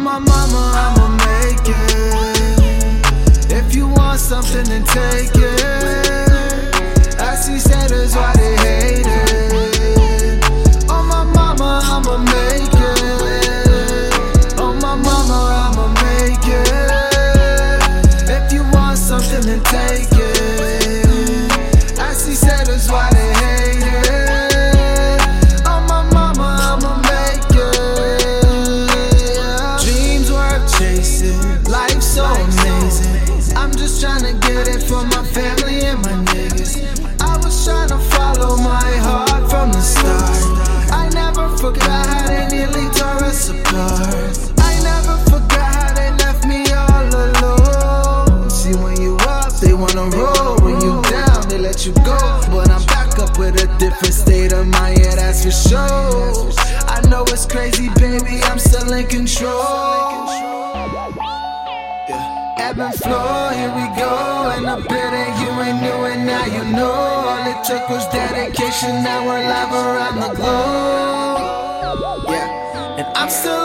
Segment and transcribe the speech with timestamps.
[0.00, 3.52] mama, I'ma make it.
[3.52, 5.49] If you want something, then take it.
[32.10, 33.56] So amazing.
[33.56, 36.74] I'm just trying to get it for my family and my niggas.
[37.20, 40.90] I was trying to follow my heart from the start.
[40.90, 44.34] I never forgot how they nearly tore us apart.
[44.58, 48.50] I never forgot how they left me all alone.
[48.50, 50.58] See, when you up, they wanna roll.
[50.64, 52.18] When you down, they let you go.
[52.50, 56.50] But I'm back up with a different state of mind, yeah, that's for sure.
[56.88, 60.09] I know it's crazy, baby, I'm still in control.
[62.60, 64.52] Ebb and flow, here we go.
[64.56, 66.92] In the building, you ain't new and now you know.
[66.92, 71.40] All it took was dedication, now we're live around the globe.
[72.28, 73.59] Yeah, and I'm still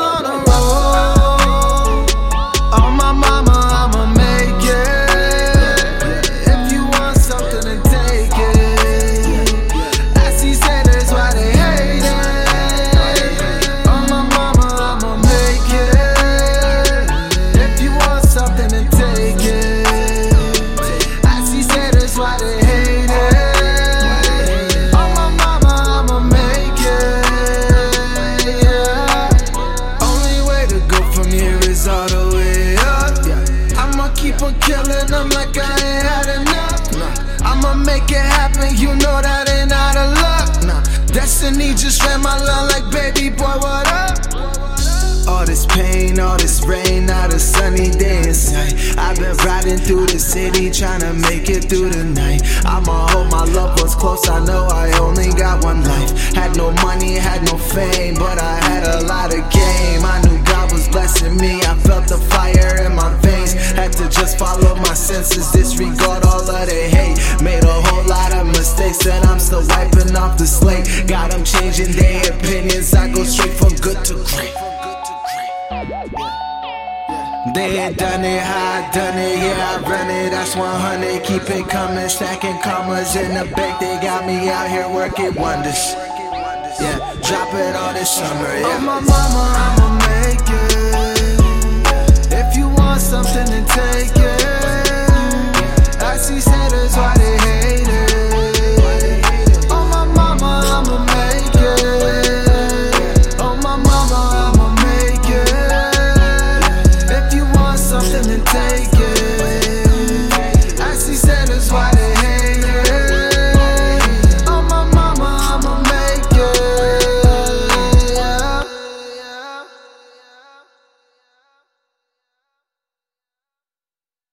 [35.16, 36.82] them like I ain't had enough.
[37.00, 37.50] Nah.
[37.50, 40.50] I'ma make it happen, you know that ain't out of luck.
[40.68, 40.84] Nah.
[41.14, 44.20] Destiny just ran my line like baby boy, what up?
[45.28, 48.76] All this pain, all this rain, not a sunny day in sight.
[48.98, 52.42] I've been riding through the city, trying to make it through the night.
[52.64, 56.12] I'ma hold my loved ones close, I know I only got one life.
[56.36, 58.35] Had no money, had no fame, but
[64.96, 67.18] senses, disregard all of the hate.
[67.44, 71.08] Made a whole lot of mistakes, and I'm still wiping off the slate.
[71.08, 74.54] Got them changing their opinions, I go straight from good to great.
[77.54, 81.24] They ain't done it, how I done it, yeah, I run it, that's 100.
[81.24, 83.80] Keep it coming, stacking commas in the bank.
[83.80, 85.94] They got me out here working wonders.
[86.82, 88.66] Yeah, drop it all this summer, yeah.
[88.66, 90.05] Oh, my mama, I'ma